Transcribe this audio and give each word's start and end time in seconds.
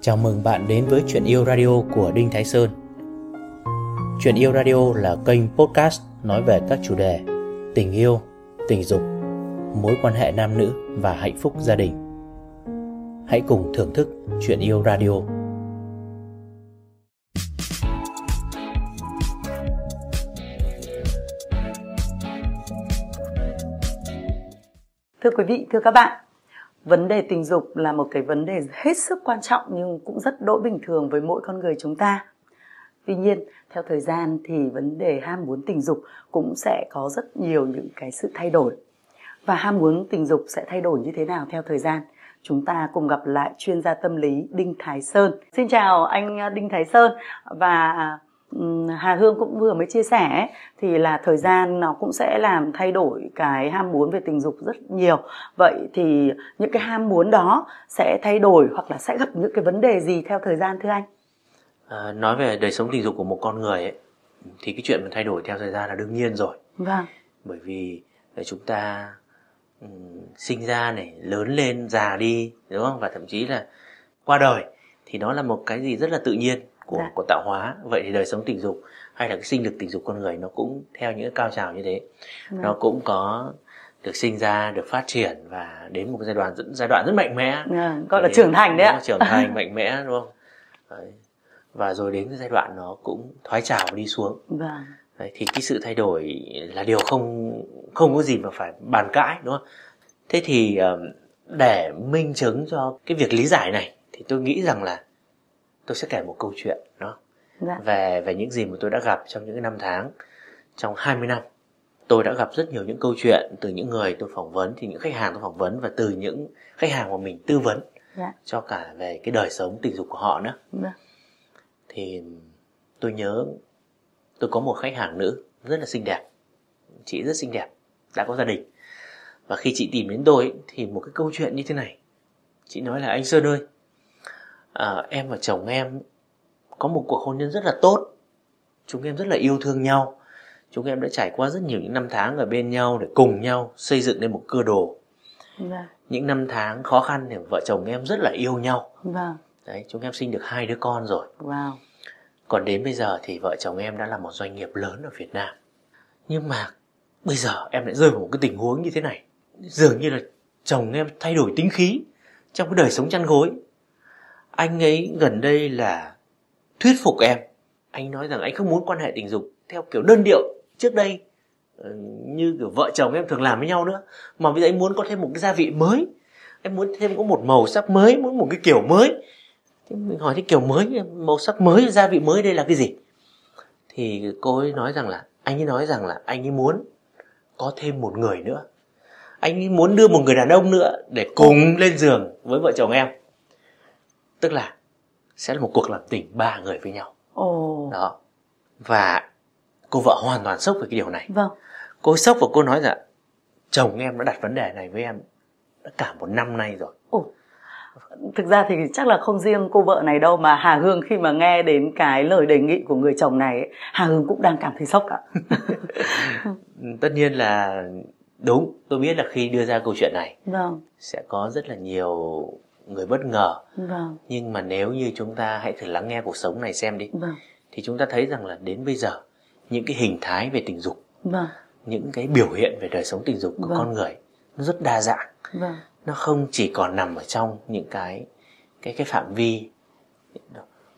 Chào 0.00 0.16
mừng 0.16 0.42
bạn 0.44 0.68
đến 0.68 0.86
với 0.86 1.02
Chuyện 1.06 1.24
Yêu 1.24 1.44
Radio 1.44 1.82
của 1.94 2.12
Đinh 2.14 2.30
Thái 2.30 2.44
Sơn. 2.44 2.70
Chuyện 4.20 4.34
Yêu 4.34 4.52
Radio 4.52 4.92
là 4.94 5.16
kênh 5.26 5.40
podcast 5.56 6.02
nói 6.22 6.42
về 6.42 6.60
các 6.68 6.78
chủ 6.82 6.94
đề 6.94 7.20
tình 7.74 7.92
yêu, 7.92 8.20
tình 8.68 8.82
dục, 8.82 9.00
mối 9.82 9.96
quan 10.02 10.14
hệ 10.14 10.32
nam 10.32 10.58
nữ 10.58 10.72
và 10.98 11.12
hạnh 11.12 11.36
phúc 11.38 11.54
gia 11.58 11.76
đình. 11.76 11.92
Hãy 13.28 13.40
cùng 13.48 13.72
thưởng 13.74 13.94
thức 13.94 14.08
Chuyện 14.40 14.60
Yêu 14.60 14.82
Radio. 14.82 15.12
Thưa 25.24 25.30
quý 25.36 25.44
vị, 25.48 25.66
thưa 25.72 25.80
các 25.84 25.90
bạn, 25.90 26.24
vấn 26.90 27.08
đề 27.08 27.22
tình 27.22 27.44
dục 27.44 27.76
là 27.76 27.92
một 27.92 28.08
cái 28.10 28.22
vấn 28.22 28.44
đề 28.44 28.60
hết 28.72 28.98
sức 28.98 29.18
quan 29.24 29.40
trọng 29.40 29.62
nhưng 29.72 29.98
cũng 30.04 30.20
rất 30.20 30.40
đỗi 30.40 30.60
bình 30.60 30.78
thường 30.86 31.08
với 31.08 31.20
mỗi 31.20 31.40
con 31.44 31.58
người 31.58 31.74
chúng 31.78 31.96
ta. 31.96 32.24
Tuy 33.06 33.14
nhiên, 33.16 33.44
theo 33.70 33.82
thời 33.88 34.00
gian 34.00 34.38
thì 34.44 34.68
vấn 34.68 34.98
đề 34.98 35.20
ham 35.20 35.46
muốn 35.46 35.62
tình 35.66 35.80
dục 35.80 36.02
cũng 36.30 36.54
sẽ 36.56 36.86
có 36.90 37.08
rất 37.08 37.36
nhiều 37.36 37.66
những 37.66 37.88
cái 37.96 38.10
sự 38.10 38.30
thay 38.34 38.50
đổi. 38.50 38.76
Và 39.46 39.54
ham 39.54 39.78
muốn 39.78 40.06
tình 40.10 40.26
dục 40.26 40.44
sẽ 40.48 40.64
thay 40.68 40.80
đổi 40.80 41.00
như 41.00 41.12
thế 41.16 41.24
nào 41.24 41.46
theo 41.50 41.62
thời 41.62 41.78
gian? 41.78 42.02
Chúng 42.42 42.64
ta 42.64 42.88
cùng 42.92 43.08
gặp 43.08 43.20
lại 43.24 43.52
chuyên 43.58 43.82
gia 43.82 43.94
tâm 43.94 44.16
lý 44.16 44.46
Đinh 44.50 44.74
Thái 44.78 45.02
Sơn. 45.02 45.40
Xin 45.56 45.68
chào 45.68 46.04
anh 46.04 46.54
Đinh 46.54 46.68
Thái 46.68 46.84
Sơn 46.84 47.12
và 47.44 47.94
Hà 48.98 49.14
Hương 49.14 49.38
cũng 49.38 49.58
vừa 49.58 49.74
mới 49.74 49.86
chia 49.86 50.02
sẻ 50.02 50.48
thì 50.78 50.98
là 50.98 51.20
thời 51.24 51.36
gian 51.36 51.80
nó 51.80 51.96
cũng 52.00 52.12
sẽ 52.12 52.38
làm 52.38 52.72
thay 52.72 52.92
đổi 52.92 53.30
cái 53.34 53.70
ham 53.70 53.92
muốn 53.92 54.10
về 54.10 54.20
tình 54.26 54.40
dục 54.40 54.56
rất 54.60 54.76
nhiều. 54.90 55.18
Vậy 55.56 55.74
thì 55.94 56.30
những 56.58 56.70
cái 56.72 56.82
ham 56.82 57.08
muốn 57.08 57.30
đó 57.30 57.66
sẽ 57.88 58.18
thay 58.22 58.38
đổi 58.38 58.68
hoặc 58.72 58.90
là 58.90 58.98
sẽ 58.98 59.18
gặp 59.18 59.28
những 59.34 59.50
cái 59.54 59.64
vấn 59.64 59.80
đề 59.80 60.00
gì 60.00 60.22
theo 60.28 60.40
thời 60.44 60.56
gian 60.56 60.78
thưa 60.82 60.88
anh? 60.88 61.04
À, 61.88 62.12
nói 62.12 62.36
về 62.36 62.58
đời 62.58 62.72
sống 62.72 62.88
tình 62.92 63.02
dục 63.02 63.14
của 63.16 63.24
một 63.24 63.38
con 63.40 63.60
người 63.60 63.82
ấy, 63.82 63.94
thì 64.62 64.72
cái 64.72 64.80
chuyện 64.84 65.00
mà 65.02 65.08
thay 65.12 65.24
đổi 65.24 65.42
theo 65.44 65.58
thời 65.58 65.70
gian 65.70 65.88
là 65.88 65.94
đương 65.94 66.14
nhiên 66.14 66.34
rồi. 66.34 66.56
Vâng. 66.76 67.04
Bởi 67.44 67.58
vì 67.64 68.02
chúng 68.44 68.58
ta 68.66 69.08
um, 69.80 69.90
sinh 70.36 70.66
ra 70.66 70.92
này, 70.92 71.14
lớn 71.20 71.48
lên, 71.48 71.88
già 71.88 72.16
đi, 72.16 72.52
đúng 72.70 72.84
không? 72.84 72.98
Và 73.00 73.10
thậm 73.14 73.26
chí 73.26 73.46
là 73.46 73.66
qua 74.24 74.38
đời 74.38 74.64
thì 75.06 75.18
nó 75.18 75.32
là 75.32 75.42
một 75.42 75.62
cái 75.66 75.80
gì 75.80 75.96
rất 75.96 76.10
là 76.10 76.20
tự 76.24 76.32
nhiên 76.32 76.60
của 76.90 76.96
dạ. 76.96 77.10
của 77.14 77.24
tạo 77.28 77.42
hóa 77.44 77.74
vậy 77.84 78.00
thì 78.04 78.12
đời 78.12 78.26
sống 78.26 78.42
tình 78.46 78.60
dục 78.60 78.82
hay 79.14 79.28
là 79.28 79.34
cái 79.34 79.44
sinh 79.44 79.64
lực 79.64 79.74
tình 79.78 79.88
dục 79.88 80.02
con 80.04 80.18
người 80.18 80.36
nó 80.36 80.48
cũng 80.48 80.84
theo 80.94 81.12
những 81.12 81.34
cao 81.34 81.50
trào 81.50 81.72
như 81.72 81.82
thế 81.82 82.00
dạ. 82.50 82.58
nó 82.62 82.76
cũng 82.80 83.00
có 83.04 83.52
được 84.02 84.16
sinh 84.16 84.38
ra 84.38 84.70
được 84.70 84.84
phát 84.88 85.04
triển 85.06 85.38
và 85.48 85.88
đến 85.90 86.12
một 86.12 86.18
cái 86.18 86.26
giai 86.26 86.34
đoạn 86.34 86.54
giai 86.72 86.88
đoạn 86.88 87.04
rất 87.06 87.12
mạnh 87.14 87.34
mẽ 87.34 87.64
dạ, 87.70 87.98
gọi 88.08 88.22
là 88.22 88.28
trưởng 88.34 88.52
thành 88.52 88.76
đấy 88.76 88.86
ạ 88.86 89.00
trưởng 89.02 89.18
thành 89.20 89.54
mạnh 89.54 89.74
mẽ 89.74 90.02
đúng 90.06 90.20
không 90.20 90.30
đấy. 90.90 91.12
và 91.74 91.94
rồi 91.94 92.12
đến 92.12 92.28
cái 92.28 92.38
giai 92.38 92.48
đoạn 92.48 92.76
nó 92.76 92.96
cũng 93.02 93.32
thoái 93.44 93.62
trào 93.62 93.86
đi 93.94 94.06
xuống 94.06 94.38
vâng. 94.48 94.84
đấy, 95.18 95.32
thì 95.34 95.46
cái 95.52 95.62
sự 95.62 95.80
thay 95.82 95.94
đổi 95.94 96.40
là 96.74 96.82
điều 96.82 96.98
không 96.98 97.52
không 97.94 98.14
có 98.14 98.22
gì 98.22 98.38
mà 98.38 98.48
phải 98.52 98.72
bàn 98.80 99.08
cãi 99.12 99.38
đúng 99.42 99.54
không 99.58 99.66
thế 100.28 100.42
thì 100.44 100.78
để 101.46 101.92
minh 101.92 102.34
chứng 102.34 102.66
cho 102.70 102.98
cái 103.06 103.16
việc 103.16 103.32
lý 103.32 103.46
giải 103.46 103.70
này 103.70 103.94
thì 104.12 104.24
tôi 104.28 104.40
nghĩ 104.40 104.62
rằng 104.62 104.82
là 104.82 105.02
tôi 105.90 105.94
sẽ 105.96 106.08
kể 106.10 106.22
một 106.22 106.36
câu 106.38 106.52
chuyện 106.56 106.78
đó 106.98 107.18
dạ. 107.60 107.80
về 107.84 108.20
về 108.20 108.34
những 108.34 108.50
gì 108.50 108.64
mà 108.64 108.76
tôi 108.80 108.90
đã 108.90 109.00
gặp 109.04 109.22
trong 109.26 109.46
những 109.46 109.62
năm 109.62 109.76
tháng 109.78 110.10
trong 110.76 110.94
20 110.96 111.26
năm 111.26 111.42
tôi 112.08 112.24
đã 112.24 112.34
gặp 112.38 112.50
rất 112.52 112.72
nhiều 112.72 112.84
những 112.84 113.00
câu 113.00 113.14
chuyện 113.16 113.54
từ 113.60 113.68
những 113.68 113.90
người 113.90 114.16
tôi 114.18 114.30
phỏng 114.34 114.52
vấn 114.52 114.74
thì 114.76 114.86
những 114.86 115.00
khách 115.00 115.14
hàng 115.14 115.32
tôi 115.32 115.42
phỏng 115.42 115.56
vấn 115.56 115.80
và 115.80 115.90
từ 115.96 116.08
những 116.08 116.48
khách 116.76 116.90
hàng 116.90 117.10
mà 117.10 117.16
mình 117.16 117.38
tư 117.46 117.58
vấn 117.58 117.80
dạ. 118.16 118.32
cho 118.44 118.60
cả 118.60 118.94
về 118.96 119.20
cái 119.22 119.32
đời 119.32 119.50
sống 119.50 119.78
tình 119.82 119.96
dục 119.96 120.06
của 120.10 120.18
họ 120.18 120.40
nữa 120.40 120.54
dạ. 120.72 120.94
thì 121.88 122.22
tôi 123.00 123.12
nhớ 123.12 123.46
tôi 124.38 124.50
có 124.50 124.60
một 124.60 124.72
khách 124.72 124.96
hàng 124.96 125.18
nữ 125.18 125.44
rất 125.64 125.80
là 125.80 125.86
xinh 125.86 126.04
đẹp 126.04 126.28
chị 127.04 127.22
rất 127.22 127.36
xinh 127.36 127.50
đẹp 127.52 127.68
đã 128.16 128.24
có 128.24 128.36
gia 128.36 128.44
đình 128.44 128.70
và 129.46 129.56
khi 129.56 129.72
chị 129.74 129.88
tìm 129.92 130.08
đến 130.08 130.22
tôi 130.24 130.54
thì 130.68 130.86
một 130.86 131.00
cái 131.00 131.12
câu 131.14 131.30
chuyện 131.32 131.56
như 131.56 131.62
thế 131.66 131.74
này 131.74 131.98
chị 132.68 132.80
nói 132.80 133.00
là 133.00 133.08
anh 133.08 133.24
sơn 133.24 133.44
ơi 133.44 133.58
à, 134.72 135.06
em 135.08 135.28
và 135.28 135.36
chồng 135.36 135.66
em 135.66 136.00
có 136.78 136.88
một 136.88 137.04
cuộc 137.08 137.22
hôn 137.24 137.38
nhân 137.38 137.50
rất 137.50 137.64
là 137.64 137.74
tốt. 137.82 138.06
Chúng 138.86 139.02
em 139.02 139.16
rất 139.16 139.26
là 139.26 139.36
yêu 139.36 139.58
thương 139.60 139.82
nhau. 139.82 140.20
Chúng 140.70 140.86
em 140.86 141.00
đã 141.00 141.08
trải 141.12 141.30
qua 141.36 141.50
rất 141.50 141.62
nhiều 141.62 141.80
những 141.80 141.92
năm 141.92 142.06
tháng 142.10 142.36
ở 142.36 142.46
bên 142.46 142.70
nhau 142.70 142.98
để 142.98 143.06
cùng 143.14 143.40
nhau 143.40 143.72
xây 143.76 144.00
dựng 144.00 144.20
nên 144.20 144.32
một 144.32 144.42
cơ 144.48 144.62
đồ. 144.62 144.96
Vâng. 145.58 145.86
những 146.08 146.26
năm 146.26 146.46
tháng 146.48 146.82
khó 146.82 147.00
khăn 147.00 147.26
thì 147.30 147.36
vợ 147.50 147.60
chồng 147.66 147.84
em 147.84 148.06
rất 148.06 148.18
là 148.18 148.30
yêu 148.30 148.58
nhau. 148.58 148.90
Vâng. 149.02 149.36
đấy 149.66 149.84
chúng 149.88 150.02
em 150.02 150.12
sinh 150.12 150.30
được 150.30 150.42
hai 150.42 150.66
đứa 150.66 150.76
con 150.80 151.06
rồi. 151.06 151.26
Wow. 151.38 151.72
còn 152.48 152.64
đến 152.64 152.84
bây 152.84 152.92
giờ 152.92 153.18
thì 153.22 153.38
vợ 153.38 153.56
chồng 153.60 153.76
em 153.76 153.98
đã 153.98 154.06
là 154.06 154.18
một 154.18 154.32
doanh 154.32 154.54
nghiệp 154.54 154.70
lớn 154.74 155.02
ở 155.02 155.10
Việt 155.16 155.34
Nam. 155.34 155.54
Nhưng 156.28 156.48
mà 156.48 156.70
bây 157.24 157.36
giờ 157.36 157.68
em 157.70 157.86
lại 157.86 157.94
rơi 157.94 158.10
vào 158.10 158.20
một 158.20 158.28
cái 158.32 158.38
tình 158.42 158.56
huống 158.56 158.82
như 158.82 158.90
thế 158.94 159.00
này. 159.00 159.22
Dường 159.60 160.00
như 160.00 160.10
là 160.10 160.18
chồng 160.64 160.92
em 160.92 161.08
thay 161.20 161.34
đổi 161.34 161.52
tính 161.56 161.68
khí 161.72 162.00
trong 162.52 162.68
cái 162.68 162.74
đời 162.76 162.90
sống 162.90 163.08
chăn 163.08 163.26
gối 163.26 163.50
anh 164.50 164.82
ấy 164.82 165.12
gần 165.18 165.40
đây 165.40 165.68
là 165.68 166.14
thuyết 166.80 166.94
phục 167.02 167.20
em. 167.20 167.38
Anh 167.90 168.10
nói 168.10 168.28
rằng 168.28 168.40
anh 168.40 168.54
không 168.54 168.70
muốn 168.70 168.86
quan 168.86 168.98
hệ 168.98 169.12
tình 169.14 169.28
dục 169.28 169.50
theo 169.68 169.82
kiểu 169.82 170.02
đơn 170.02 170.24
điệu. 170.24 170.54
Trước 170.78 170.94
đây 170.94 171.20
ờ, 171.78 171.90
như 172.26 172.56
kiểu 172.58 172.70
vợ 172.76 172.90
chồng 172.94 173.12
em 173.12 173.28
thường 173.28 173.42
làm 173.42 173.58
với 173.58 173.68
nhau 173.68 173.84
nữa. 173.84 174.02
Mà 174.38 174.52
bây 174.52 174.60
giờ 174.60 174.68
anh 174.68 174.78
muốn 174.78 174.92
có 174.96 175.04
thêm 175.08 175.20
một 175.20 175.30
cái 175.34 175.40
gia 175.40 175.52
vị 175.52 175.70
mới. 175.70 176.06
Em 176.62 176.76
muốn 176.76 176.92
thêm 176.98 177.16
có 177.16 177.22
một 177.22 177.40
màu 177.44 177.66
sắc 177.66 177.90
mới, 177.90 178.16
muốn 178.16 178.38
một 178.38 178.46
cái 178.50 178.60
kiểu 178.62 178.82
mới. 178.82 179.14
Thế 179.90 179.96
mình 179.96 180.18
hỏi 180.18 180.34
cái 180.34 180.44
kiểu 180.48 180.60
mới 180.60 181.02
màu 181.14 181.38
sắc 181.38 181.60
mới, 181.60 181.88
gia 181.88 182.08
vị 182.08 182.20
mới 182.20 182.42
đây 182.42 182.54
là 182.54 182.64
cái 182.68 182.76
gì? 182.76 182.94
Thì 183.88 184.32
cô 184.40 184.58
ấy 184.58 184.72
nói 184.72 184.92
rằng 184.92 185.08
là, 185.08 185.24
anh 185.42 185.58
ấy 185.58 185.64
nói 185.64 185.86
rằng 185.86 186.06
là 186.06 186.20
anh 186.24 186.46
ấy 186.46 186.50
muốn 186.50 186.84
có 187.56 187.72
thêm 187.76 188.00
một 188.00 188.18
người 188.18 188.36
nữa. 188.36 188.64
Anh 189.40 189.54
ấy 189.54 189.68
muốn 189.68 189.96
đưa 189.96 190.08
một 190.08 190.20
người 190.24 190.34
đàn 190.34 190.48
ông 190.48 190.70
nữa 190.70 190.96
để 191.10 191.26
cùng 191.34 191.76
lên 191.78 191.98
giường 191.98 192.34
với 192.42 192.60
vợ 192.62 192.72
chồng 192.76 192.90
em 192.90 193.08
tức 194.40 194.52
là 194.52 194.74
sẽ 195.36 195.54
là 195.54 195.60
một 195.60 195.70
cuộc 195.74 195.90
làm 195.90 196.00
tình 196.08 196.30
ba 196.34 196.60
người 196.64 196.78
với 196.78 196.92
nhau 196.92 197.14
Ồ. 197.34 197.88
đó 197.92 198.16
và 198.78 199.30
cô 199.90 200.00
vợ 200.04 200.20
hoàn 200.24 200.44
toàn 200.44 200.60
sốc 200.60 200.76
về 200.80 200.86
cái 200.90 200.96
điều 200.96 201.10
này 201.10 201.26
vâng 201.28 201.50
cô 202.02 202.16
sốc 202.16 202.36
và 202.40 202.46
cô 202.52 202.62
nói 202.62 202.80
rằng 202.80 202.98
chồng 203.70 203.98
em 203.98 204.18
đã 204.18 204.24
đặt 204.24 204.42
vấn 204.42 204.54
đề 204.54 204.72
này 204.74 204.88
với 204.88 205.02
em 205.02 205.20
đã 205.84 205.90
cả 205.98 206.14
một 206.18 206.26
năm 206.26 206.56
nay 206.56 206.76
rồi 206.76 206.92
Ồ. 207.10 207.26
thực 208.34 208.46
ra 208.46 208.66
thì 208.68 208.74
chắc 208.92 209.06
là 209.06 209.18
không 209.18 209.38
riêng 209.38 209.68
cô 209.72 209.82
vợ 209.82 210.02
này 210.04 210.18
đâu 210.18 210.36
mà 210.36 210.54
Hà 210.54 210.76
Hương 210.76 211.00
khi 211.08 211.18
mà 211.18 211.32
nghe 211.32 211.62
đến 211.62 211.92
cái 211.96 212.24
lời 212.24 212.46
đề 212.46 212.58
nghị 212.58 212.82
của 212.88 212.94
người 212.94 213.14
chồng 213.18 213.38
này 213.38 213.70
Hà 213.92 214.04
Hương 214.04 214.26
cũng 214.28 214.42
đang 214.42 214.56
cảm 214.60 214.72
thấy 214.78 214.86
sốc 214.86 215.06
ạ 215.06 215.18
tất 217.00 217.12
nhiên 217.12 217.32
là 217.32 217.84
đúng 218.38 218.72
tôi 218.88 218.98
biết 218.98 219.14
là 219.16 219.24
khi 219.30 219.48
đưa 219.48 219.64
ra 219.64 219.78
câu 219.78 219.94
chuyện 219.96 220.10
này 220.14 220.36
vâng. 220.46 220.80
sẽ 220.98 221.22
có 221.28 221.50
rất 221.52 221.68
là 221.68 221.74
nhiều 221.74 222.44
người 222.86 223.06
bất 223.06 223.24
ngờ 223.24 223.54
vâng. 223.76 224.16
nhưng 224.28 224.52
mà 224.52 224.62
nếu 224.62 224.92
như 224.92 225.12
chúng 225.14 225.34
ta 225.34 225.58
hãy 225.58 225.72
thử 225.72 225.86
lắng 225.86 226.08
nghe 226.08 226.22
cuộc 226.22 226.36
sống 226.36 226.60
này 226.60 226.72
xem 226.72 226.98
đi 226.98 227.10
vâng. 227.12 227.34
thì 227.72 227.82
chúng 227.82 227.98
ta 227.98 228.06
thấy 228.10 228.26
rằng 228.26 228.46
là 228.46 228.58
đến 228.62 228.84
bây 228.84 228.94
giờ 228.94 229.20
những 229.70 229.84
cái 229.84 229.96
hình 229.96 230.18
thái 230.20 230.50
về 230.50 230.62
tình 230.66 230.80
dục 230.80 231.04
vâng. 231.24 231.46
những 231.86 232.10
cái 232.12 232.26
biểu 232.26 232.50
hiện 232.52 232.78
về 232.80 232.88
đời 232.88 233.04
sống 233.04 233.22
tình 233.24 233.38
dục 233.38 233.54
của 233.60 233.68
vâng. 233.68 233.78
con 233.78 233.92
người 233.92 234.16
nó 234.56 234.64
rất 234.64 234.80
đa 234.82 235.00
dạng 235.00 235.28
vâng. 235.52 235.76
nó 236.06 236.12
không 236.12 236.46
chỉ 236.50 236.70
còn 236.74 236.96
nằm 236.96 237.16
ở 237.16 237.22
trong 237.22 237.58
những 237.68 237.86
cái 237.90 238.26
cái 238.82 238.94
cái 238.96 239.04
phạm 239.04 239.34
vi 239.34 239.70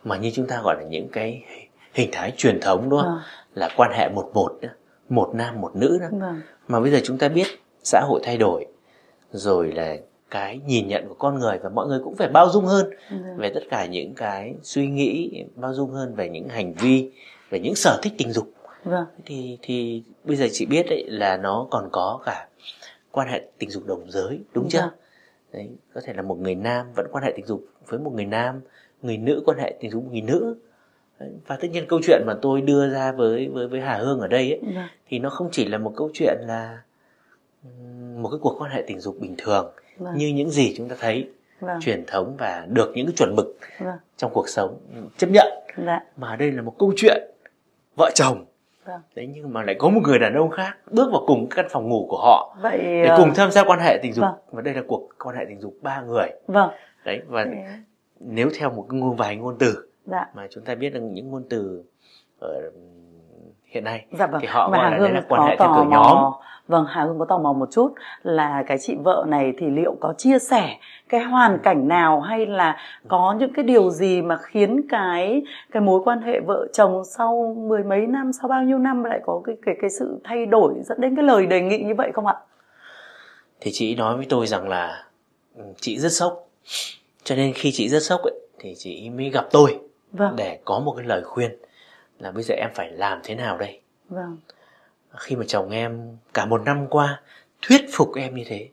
mà 0.05 0.17
như 0.17 0.31
chúng 0.35 0.47
ta 0.47 0.61
gọi 0.65 0.77
là 0.79 0.85
những 0.89 1.09
cái 1.13 1.45
hình 1.93 2.09
thái 2.13 2.33
truyền 2.37 2.61
thống 2.61 2.91
đúng 2.91 3.01
không 3.01 3.13
vâng. 3.13 3.23
là 3.55 3.69
quan 3.77 3.91
hệ 3.95 4.09
một 4.09 4.31
một 4.35 4.59
nữa 4.63 4.75
một 5.09 5.31
nam 5.35 5.61
một 5.61 5.77
nữ 5.77 5.99
đó 6.01 6.07
vâng. 6.11 6.41
mà 6.69 6.81
bây 6.81 6.91
giờ 6.91 7.01
chúng 7.05 7.19
ta 7.19 7.29
biết 7.29 7.47
xã 7.83 8.01
hội 8.01 8.21
thay 8.25 8.37
đổi 8.37 8.67
rồi 9.33 9.73
là 9.73 9.97
cái 10.33 10.61
nhìn 10.67 10.89
nhận 10.89 11.09
của 11.09 11.15
con 11.15 11.39
người 11.39 11.59
và 11.63 11.69
mọi 11.69 11.87
người 11.87 12.01
cũng 12.05 12.17
phải 12.17 12.29
bao 12.29 12.51
dung 12.51 12.65
hơn 12.65 12.91
ừ. 13.11 13.17
về 13.37 13.51
tất 13.55 13.61
cả 13.71 13.87
những 13.87 14.15
cái 14.15 14.55
suy 14.63 14.87
nghĩ 14.87 15.45
bao 15.55 15.75
dung 15.75 15.91
hơn 15.91 16.15
về 16.15 16.29
những 16.29 16.49
hành 16.49 16.73
vi 16.73 17.11
về 17.51 17.61
những 17.61 17.75
sở 17.75 18.01
thích 18.03 18.13
tình 18.19 18.33
dục 18.33 18.53
vâng. 18.85 19.05
thì 19.25 19.59
thì 19.63 20.03
bây 20.25 20.37
giờ 20.37 20.47
chị 20.53 20.67
biết 20.67 20.87
đấy 20.91 21.05
là 21.09 21.37
nó 21.37 21.67
còn 21.71 21.89
có 21.93 22.21
cả 22.25 22.49
quan 23.11 23.29
hệ 23.29 23.43
tình 23.59 23.71
dục 23.71 23.87
đồng 23.87 24.11
giới 24.11 24.41
đúng 24.55 24.69
chưa 24.69 24.81
vâng. 24.81 24.91
đấy 25.53 25.69
có 25.95 26.01
thể 26.05 26.13
là 26.13 26.23
một 26.23 26.39
người 26.39 26.55
nam 26.55 26.87
vẫn 26.97 27.07
quan 27.13 27.25
hệ 27.25 27.33
tình 27.37 27.47
dục 27.47 27.65
với 27.87 27.99
một 28.01 28.13
người 28.15 28.27
nam 28.27 28.61
người 29.03 29.17
nữ 29.17 29.43
quan 29.47 29.59
hệ 29.59 29.75
tình 29.81 29.91
dục 29.91 30.03
với 30.03 30.13
người 30.13 30.21
nữ 30.21 30.57
và 31.47 31.57
tất 31.57 31.69
nhiên 31.71 31.87
câu 31.89 32.01
chuyện 32.03 32.23
mà 32.27 32.35
tôi 32.43 32.61
đưa 32.61 32.91
ra 32.91 33.13
với 33.13 33.49
với 33.49 33.69
với 33.69 33.81
Hà 33.81 33.97
Hương 33.97 34.21
ở 34.21 34.29
đây 34.29 34.51
ấy, 34.51 34.61
vâng. 34.75 34.89
thì 35.09 35.19
nó 35.19 35.31
không 35.31 35.49
chỉ 35.53 35.65
là 35.65 35.79
một 35.79 35.93
câu 35.97 36.11
chuyện 36.15 36.39
là 36.47 36.83
một 38.17 38.29
cái 38.29 38.39
cuộc 38.43 38.57
quan 38.59 38.71
hệ 38.71 38.85
tình 38.87 39.01
dục 39.01 39.17
bình 39.21 39.35
thường 39.39 39.73
vâng. 39.97 40.17
như 40.17 40.29
những 40.29 40.51
gì 40.51 40.75
chúng 40.77 40.89
ta 40.89 40.97
thấy 41.01 41.29
vâng. 41.61 41.81
truyền 41.81 42.05
thống 42.07 42.37
và 42.39 42.67
được 42.69 42.93
những 42.95 43.07
cái 43.07 43.15
chuẩn 43.17 43.37
mực 43.37 43.59
vâng. 43.79 43.97
trong 44.17 44.31
cuộc 44.35 44.49
sống 44.49 44.81
chấp 45.17 45.31
nhận 45.31 45.47
dạ. 45.87 46.01
mà 46.17 46.37
đây 46.37 46.53
là 46.53 46.63
một 46.63 46.75
câu 46.79 46.93
chuyện 46.97 47.23
vợ 47.97 48.11
chồng 48.15 48.45
vâng. 48.85 49.01
đấy 49.15 49.29
nhưng 49.35 49.53
mà 49.53 49.63
lại 49.63 49.77
có 49.79 49.89
một 49.89 50.01
người 50.05 50.19
đàn 50.19 50.35
ông 50.35 50.51
khác 50.51 50.77
bước 50.91 51.11
vào 51.13 51.23
cùng 51.27 51.49
căn 51.49 51.67
phòng 51.71 51.89
ngủ 51.89 52.07
của 52.09 52.19
họ 52.19 52.57
vậy 52.63 52.79
để 52.79 53.15
cùng 53.17 53.35
tham 53.35 53.51
gia 53.51 53.65
quan 53.65 53.79
hệ 53.81 53.99
tình 54.03 54.13
dục 54.13 54.23
vâng. 54.23 54.35
và 54.51 54.63
đây 54.63 54.75
là 54.75 54.83
cuộc 54.87 55.09
quan 55.19 55.37
hệ 55.37 55.45
tình 55.49 55.61
dục 55.61 55.75
ba 55.83 56.01
người 56.01 56.29
vâng 56.47 56.71
đấy 57.05 57.21
và 57.29 57.45
Thế- 57.45 57.65
nếu 58.21 58.51
theo 58.59 58.71
một 58.71 58.87
cái 58.91 59.01
ngôn 59.01 59.17
vài 59.17 59.37
ngôn 59.37 59.57
từ 59.59 59.89
dạ 60.05 60.27
mà 60.35 60.47
chúng 60.51 60.65
ta 60.65 60.75
biết 60.75 60.93
rằng 60.93 61.15
những 61.15 61.31
ngôn 61.31 61.45
từ 61.51 61.85
ở 62.41 62.71
hiện 63.65 63.85
nay 63.85 64.07
dạ 64.19 64.27
vâng 64.27 64.41
thì 64.41 64.49
họ 64.51 64.71
Và 64.71 64.79
gọi 64.79 64.91
là 64.91 64.99
đấy 64.99 65.11
là 65.11 65.23
quan 65.29 65.49
hệ 65.49 65.57
theo 65.59 65.73
kiểu 65.75 65.85
nhóm 65.85 66.33
vâng 66.69 66.85
Hà 66.89 67.05
Hương 67.05 67.19
có 67.19 67.25
tò 67.25 67.39
mò 67.39 67.53
một 67.53 67.69
chút 67.71 67.95
là 68.23 68.65
cái 68.67 68.79
chị 68.81 68.95
vợ 69.05 69.25
này 69.29 69.53
thì 69.59 69.67
liệu 69.71 69.97
có 70.01 70.15
chia 70.19 70.39
sẻ 70.39 70.77
cái 71.09 71.21
hoàn 71.21 71.59
cảnh 71.63 71.89
nào 71.89 72.21
hay 72.21 72.47
là 72.47 72.77
có 73.09 73.37
những 73.39 73.53
cái 73.53 73.65
điều 73.65 73.91
gì 73.91 74.23
mà 74.23 74.37
khiến 74.37 74.81
cái 74.89 75.43
cái 75.71 75.83
mối 75.83 76.01
quan 76.05 76.23
hệ 76.23 76.41
vợ 76.41 76.67
chồng 76.73 77.03
sau 77.05 77.55
mười 77.59 77.83
mấy 77.83 78.07
năm 78.07 78.33
sau 78.33 78.49
bao 78.49 78.63
nhiêu 78.63 78.79
năm 78.79 79.05
lại 79.05 79.21
có 79.27 79.43
cái 79.45 79.57
cái 79.67 79.75
cái 79.81 79.91
sự 79.91 80.21
thay 80.25 80.47
đổi 80.47 80.75
dẫn 80.85 81.01
đến 81.01 81.17
cái 81.17 81.25
lời 81.25 81.47
đề 81.47 81.61
nghị 81.61 81.79
như 81.79 81.95
vậy 81.95 82.11
không 82.15 82.27
ạ? 82.27 82.35
thì 83.65 83.71
chị 83.75 83.95
nói 83.95 84.17
với 84.17 84.27
tôi 84.29 84.47
rằng 84.47 84.69
là 84.69 85.05
ừ, 85.57 85.63
chị 85.81 85.99
rất 85.99 86.13
sốc. 86.13 86.49
Cho 87.25 87.37
nên 87.37 87.53
khi 87.53 87.71
chị 87.73 87.89
rất 87.89 88.03
sốc 88.03 88.23
ấy, 88.23 88.35
thì 88.59 88.75
chị 88.79 89.11
mới 89.11 89.31
gặp 89.31 89.47
tôi 89.51 89.81
Vâng, 90.13 90.37
để 90.37 90.59
có 90.65 90.79
một 90.79 90.95
cái 90.97 91.07
lời 91.07 91.23
khuyên 91.25 91.57
là 92.19 92.31
bây 92.31 92.43
giờ 92.43 92.55
em 92.55 92.71
phải 92.75 92.91
làm 92.91 93.21
thế 93.25 93.35
nào 93.35 93.59
đây? 93.59 93.81
Vâng, 94.09 94.37
khi 95.17 95.37
mà 95.37 95.45
chồng 95.49 95.71
em 95.71 96.17
cả 96.35 96.45
một 96.45 96.63
năm 96.65 96.87
qua 96.91 97.21
thuyết 97.63 97.83
phục 97.93 98.15
em 98.17 98.35
như 98.35 98.45
thế 98.47 98.69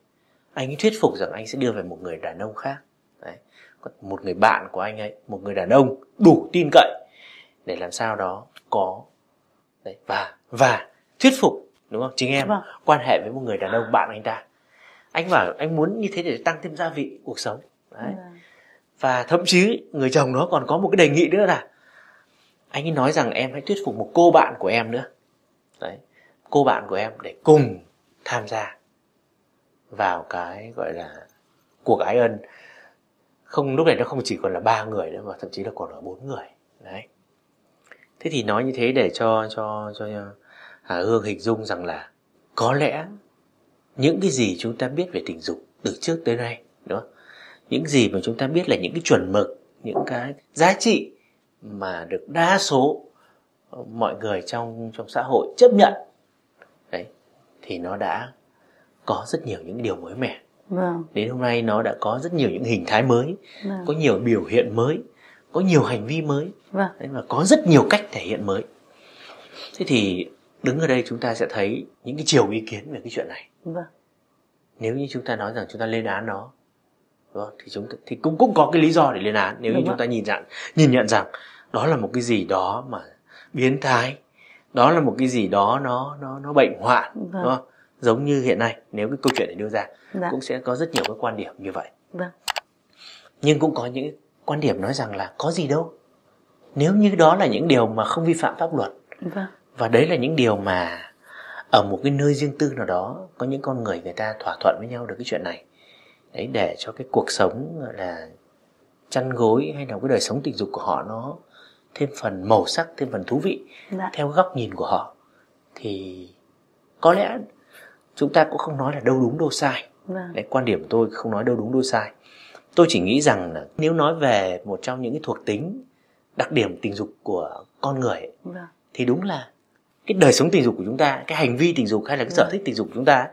anh 0.54 0.70
ấy 0.70 0.76
thuyết 0.80 0.94
phục 1.02 1.18
rằng 1.18 1.32
anh 1.32 1.48
sẽ 1.48 1.58
đưa 1.60 1.72
về 1.72 1.84
một 1.84 1.98
người 2.02 2.18
đàn 2.18 2.40
ông 2.40 2.56
khác. 2.56 2.78
Đấy. 3.22 3.36
Một 4.02 4.24
người 4.24 4.34
bạn 4.34 4.68
của 4.72 4.82
anh 4.82 4.98
ấy 4.98 5.16
một 5.28 5.40
người 5.44 5.54
đàn 5.56 5.70
ông 5.70 5.96
đủ 6.18 6.50
tin 6.54 6.70
cậy 6.72 7.02
để 7.66 7.76
làm 7.76 7.92
sao 7.92 8.16
đó 8.16 8.46
có 8.70 9.02
Đấy. 9.84 9.98
và 10.08 10.36
và 10.52 10.88
thuyết 11.20 11.34
phục 11.40 11.70
đúng 11.90 12.02
không? 12.02 12.12
Chính 12.16 12.32
em 12.32 12.48
Vâng. 12.48 12.62
quan 12.86 13.00
hệ 13.04 13.20
với 13.22 13.32
một 13.32 13.42
người 13.44 13.58
đàn 13.58 13.72
ông 13.72 13.92
bạn 13.92 14.10
anh 14.10 14.24
ta. 14.24 14.44
Anh 15.12 15.30
bảo 15.30 15.54
anh 15.58 15.76
muốn 15.76 16.00
như 16.00 16.10
thế 16.14 16.24
để 16.24 16.40
tăng 16.46 16.58
thêm 16.62 16.76
gia 16.76 16.90
vị 16.90 17.20
cuộc 17.24 17.40
sống. 17.40 17.60
Đấy. 17.92 18.14
Vâng, 18.16 18.40
và 19.00 19.24
thậm 19.24 19.42
chí 19.46 19.84
người 19.92 20.10
chồng 20.10 20.34
đó 20.34 20.48
còn 20.52 20.66
có 20.68 20.78
một 20.78 20.90
cái 20.92 21.08
đề 21.08 21.16
nghị 21.16 21.28
nữa 21.28 21.46
là 21.46 21.68
anh 22.70 22.86
ấy 22.86 22.92
nói 22.92 23.12
rằng 23.12 23.32
em 23.32 23.52
hãy 23.52 23.62
thuyết 23.62 23.78
phục 23.86 23.96
một 23.96 24.12
cô 24.14 24.32
bạn 24.32 24.54
của 24.60 24.68
em 24.68 24.92
nữa. 24.92 25.04
Đấy 25.82 25.98
cô 26.50 26.64
bạn 26.64 26.86
của 26.90 26.96
em 26.96 27.12
để 27.22 27.36
cùng 27.44 27.80
tham 28.26 28.48
gia 28.48 28.78
vào 29.90 30.26
cái 30.30 30.74
gọi 30.76 30.94
là 30.94 31.28
cuộc 31.84 32.00
ái 32.00 32.18
ân. 32.18 32.38
Không, 33.44 33.76
lúc 33.76 33.88
này 33.88 33.96
nó 33.96 34.06
không 34.06 34.22
chỉ 34.24 34.40
còn 34.44 34.54
là 34.54 34.60
ba 34.60 34.84
người 34.84 35.12
nữa 35.12 35.22
mà 35.26 35.34
thậm 35.40 35.52
chí 35.52 35.64
là 35.64 35.72
còn 35.76 35.92
là 35.92 36.02
bốn 36.02 36.28
người. 36.28 36.46
Đấy. 36.80 37.08
Thế 38.20 38.32
thì 38.34 38.44
nói 38.44 38.64
như 38.64 38.72
thế 38.76 38.92
để 38.92 39.10
cho 39.14 39.48
cho 39.50 39.92
cho 40.00 40.06
Hà 40.82 41.00
Hương 41.00 41.24
hình 41.24 41.40
dung 41.40 41.66
rằng 41.66 41.86
là 41.86 42.10
có 42.56 42.74
lẽ 42.74 43.06
những 43.98 44.20
cái 44.22 44.32
gì 44.32 44.56
chúng 44.60 44.78
ta 44.78 44.88
biết 44.88 45.08
về 45.12 45.24
tình 45.26 45.40
dục 45.40 45.64
từ 45.84 45.98
trước 46.02 46.22
tới 46.26 46.36
nay, 46.36 46.64
đúng 46.86 47.00
không? 47.00 47.10
những 47.70 47.88
gì 47.88 48.10
mà 48.10 48.20
chúng 48.24 48.38
ta 48.38 48.48
biết 48.48 48.70
là 48.70 48.76
những 48.76 48.94
cái 48.94 49.02
chuẩn 49.06 49.32
mực, 49.32 49.60
những 49.84 50.04
cái 50.06 50.34
giá 50.54 50.74
trị 50.80 51.12
mà 51.62 52.06
được 52.10 52.26
đa 52.28 52.58
số 52.58 53.06
mọi 53.88 54.16
người 54.22 54.42
trong 54.42 54.92
trong 54.98 55.10
xã 55.10 55.22
hội 55.22 55.48
chấp 55.58 55.74
nhận 55.74 55.94
thì 57.62 57.78
nó 57.78 57.98
đã 57.98 58.32
có 59.06 59.26
rất 59.28 59.46
nhiều 59.46 59.60
những 59.66 59.84
điều 59.84 59.96
mới 59.96 60.16
mẻ. 60.16 60.42
Vâng, 60.70 61.04
đến 61.14 61.30
hôm 61.30 61.42
nay 61.42 61.62
nó 61.62 61.82
đã 61.82 61.96
có 62.00 62.20
rất 62.24 62.34
nhiều 62.34 62.50
những 62.50 62.64
hình 62.64 62.84
thái 62.88 63.04
mới 63.04 63.36
vâng, 63.66 63.84
có 63.88 63.94
nhiều 63.94 64.20
biểu 64.20 64.44
hiện 64.44 64.76
mới 64.76 65.00
có 65.52 65.62
nhiều 65.62 65.84
hành 65.84 66.06
vi 66.06 66.22
mới. 66.22 66.52
Vâng, 66.72 66.90
đấy 67.00 67.10
và 67.12 67.24
có 67.28 67.44
rất 67.46 67.68
nhiều 67.68 67.88
cách 67.90 68.06
thể 68.12 68.22
hiện 68.22 68.46
mới. 68.46 68.64
Thế 69.78 69.86
thì 69.88 70.30
đứng 70.64 70.80
ở 70.80 70.88
đây 70.88 71.04
chúng 71.08 71.20
ta 71.20 71.34
sẽ 71.34 71.46
thấy 71.50 71.86
những 72.04 72.16
cái 72.16 72.26
chiều 72.28 72.50
ý 72.50 72.64
kiến 72.70 72.92
về 72.92 73.00
cái 73.04 73.10
chuyện 73.12 73.28
này. 73.28 73.50
Vâng, 73.64 73.84
nếu 74.80 74.96
như 74.96 75.08
chúng 75.10 75.24
ta 75.24 75.36
nói 75.36 75.54
rằng 75.56 75.66
chúng 75.70 75.80
ta 75.80 75.86
lên 75.86 76.06
án 76.06 76.26
nó 76.26 76.52
đúng 77.34 77.44
không? 77.46 77.54
thì 77.64 77.70
chúng 77.70 77.88
ta, 77.90 77.98
thì 78.06 78.16
cũng 78.16 78.38
cũng 78.38 78.54
có 78.54 78.70
cái 78.74 78.82
lý 78.82 78.92
do 78.92 79.12
để 79.14 79.22
lên 79.22 79.36
án. 79.36 79.56
Nếu 79.60 79.72
như 79.72 79.78
Đúng 79.78 79.88
chúng 79.88 79.98
ta 79.98 80.06
nhìn 80.06 80.24
nhận 80.24 80.44
nhìn 80.76 80.92
nhận 80.92 81.08
rằng 81.08 81.26
đó 81.74 81.86
là 81.86 81.98
một 81.98 82.10
cái 82.14 82.22
gì 82.22 82.46
đó 82.46 82.86
mà 82.90 83.00
biến 83.54 83.78
thái 83.82 84.18
đó 84.74 84.92
là 84.92 85.00
một 85.00 85.16
cái 85.18 85.28
gì 85.28 85.48
đó 85.48 85.80
nó 85.84 86.18
nó 86.22 86.40
nó 86.40 86.54
bệnh 86.54 86.74
hoạn 86.80 87.12
Vâng. 87.16 87.44
đúng 87.44 87.56
không? 87.56 87.66
Giống 88.02 88.26
như 88.26 88.42
hiện 88.42 88.60
nay 88.60 88.78
nếu 88.92 89.08
cái 89.08 89.18
câu 89.22 89.32
chuyện 89.36 89.48
này 89.48 89.56
đưa 89.56 89.70
ra 89.70 89.88
dạ, 90.14 90.28
cũng 90.32 90.42
sẽ 90.42 90.60
có 90.60 90.76
rất 90.76 90.92
nhiều 90.92 91.04
cái 91.08 91.16
quan 91.20 91.38
điểm 91.38 91.54
như 91.58 91.72
vậy. 91.72 91.90
Vâng, 92.14 92.30
nhưng 93.42 93.60
cũng 93.60 93.76
có 93.76 93.86
những 93.86 94.16
quan 94.46 94.60
điểm 94.60 94.82
nói 94.82 94.94
rằng 94.94 95.16
là 95.16 95.34
có 95.38 95.52
gì 95.52 95.68
đâu. 95.68 95.94
Nếu 96.76 96.94
như 96.96 97.16
đó 97.16 97.36
là 97.36 97.46
những 97.46 97.68
điều 97.68 97.88
mà 97.88 98.04
không 98.04 98.26
vi 98.26 98.34
phạm 98.34 98.56
pháp 98.58 98.76
luật 98.76 98.92
vâng, 99.22 99.46
và 99.78 99.88
đấy 99.88 100.08
là 100.08 100.16
những 100.16 100.36
điều 100.36 100.58
mà 100.58 101.12
ở 101.72 101.84
một 101.84 102.00
cái 102.04 102.12
nơi 102.12 102.34
riêng 102.34 102.58
tư 102.60 102.74
nào 102.76 102.86
đó 102.86 103.28
có 103.38 103.46
những 103.46 103.62
con 103.62 103.84
người 103.84 104.02
người 104.04 104.14
ta 104.14 104.36
thỏa 104.40 104.58
thuận 104.60 104.76
với 104.80 104.88
nhau 104.88 105.06
được 105.06 105.16
cái 105.18 105.26
chuyện 105.26 105.42
này 105.44 105.66
đấy 106.34 106.48
để 106.48 106.76
cho 106.78 106.92
cái 106.92 107.08
cuộc 107.12 107.32
sống 107.32 107.82
là 107.94 108.28
chăn 109.10 109.30
gối 109.30 109.72
hay 109.76 109.86
là 109.86 110.00
cái 110.02 110.10
đời 110.10 110.20
sống 110.20 110.42
tình 110.44 110.54
dục 110.54 110.70
của 110.72 110.82
họ 110.82 111.04
nó 111.04 111.36
thêm 111.94 112.10
phần 112.22 112.50
màu 112.50 112.66
sắc 112.66 112.88
thêm 112.98 113.12
phần 113.12 113.24
thú 113.24 113.40
vị 113.40 113.64
dạ, 113.92 114.10
theo 114.14 114.28
góc 114.28 114.52
nhìn 114.56 114.74
của 114.74 114.86
họ 114.86 115.16
thì 115.76 116.28
có 117.02 117.14
lẽ 117.14 117.38
chúng 118.16 118.34
ta 118.34 118.44
cũng 118.44 118.58
không 118.58 118.78
nói 118.78 118.94
là 118.96 119.00
đâu 119.00 119.20
đúng 119.20 119.38
đâu 119.38 119.50
sai. 119.50 119.88
Vâng, 120.06 120.34
đấy 120.34 120.46
quan 120.50 120.66
điểm 120.66 120.86
tôi 120.90 121.08
không 121.12 121.32
nói 121.32 121.44
đâu 121.44 121.56
đúng 121.56 121.72
đâu 121.72 121.82
sai. 121.82 122.12
Tôi 122.76 122.86
chỉ 122.90 123.00
nghĩ 123.00 123.22
rằng 123.22 123.54
là 123.54 123.66
nếu 123.78 123.94
nói 123.94 124.16
về 124.16 124.62
một 124.66 124.80
trong 124.82 125.02
những 125.02 125.14
cái 125.14 125.20
thuộc 125.24 125.46
tính 125.46 125.84
đặc 126.38 126.52
điểm 126.52 126.78
tình 126.82 126.94
dục 126.94 127.10
của 127.24 127.64
con 127.82 128.00
người 128.00 128.18
ấy, 128.18 128.32
vâng, 128.44 128.66
thì 128.94 129.06
đúng 129.06 129.24
là 129.24 129.50
cái 130.06 130.14
đời 130.14 130.34
sống 130.34 130.50
tình 130.52 130.64
dục 130.64 130.76
của 130.78 130.84
chúng 130.86 130.98
ta 130.98 131.24
cái 131.28 131.38
hành 131.38 131.58
vi 131.58 131.74
tình 131.76 131.88
dục 131.88 132.04
hay 132.08 132.18
là 132.18 132.24
cái 132.24 132.32
sở 132.32 132.44
Vâng. 132.44 132.52
thích 132.52 132.62
tình 132.66 132.76
dục 132.76 132.88
của 132.88 132.94
chúng 132.96 133.06
ta 133.06 133.28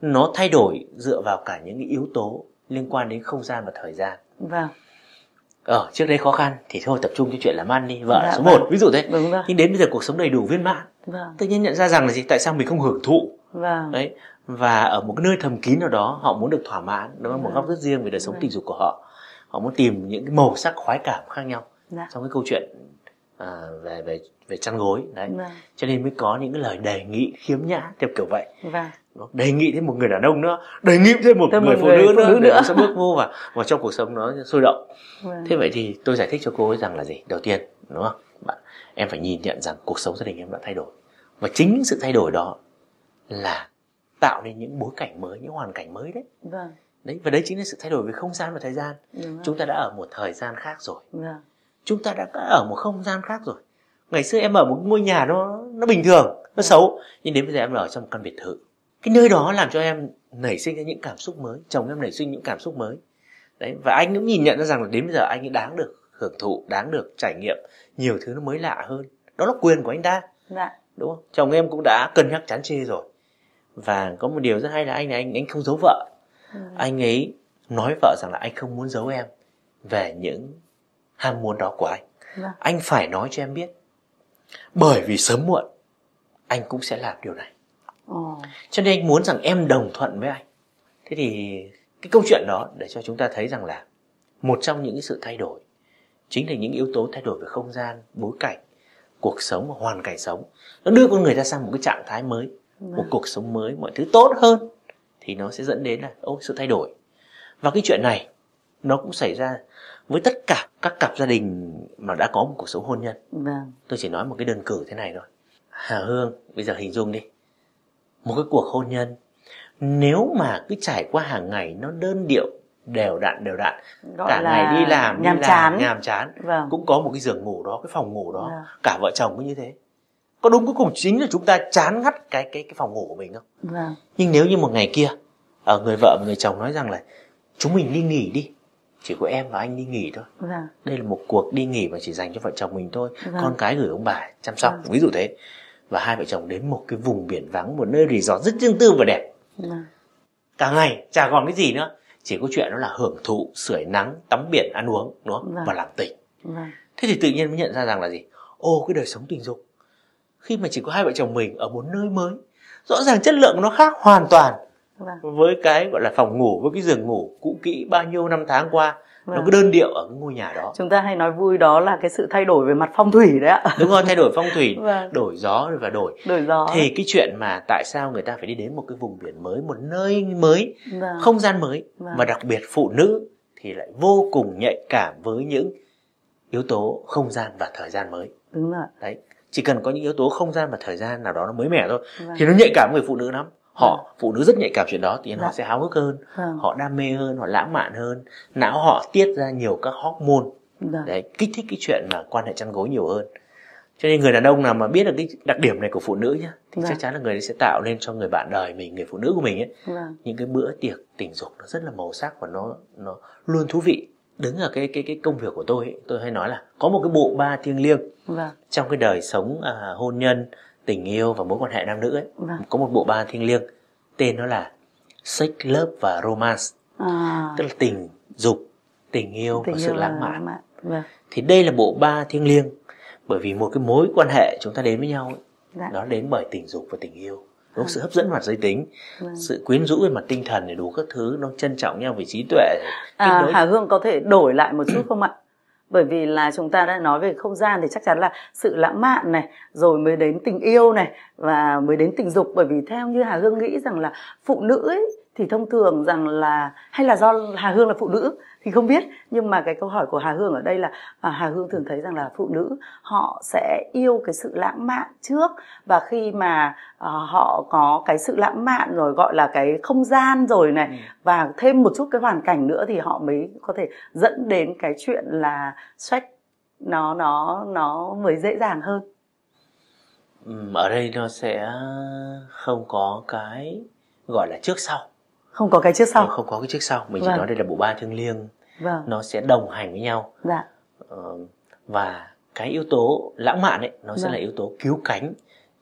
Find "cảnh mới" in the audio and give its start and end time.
44.96-45.38, 45.72-46.12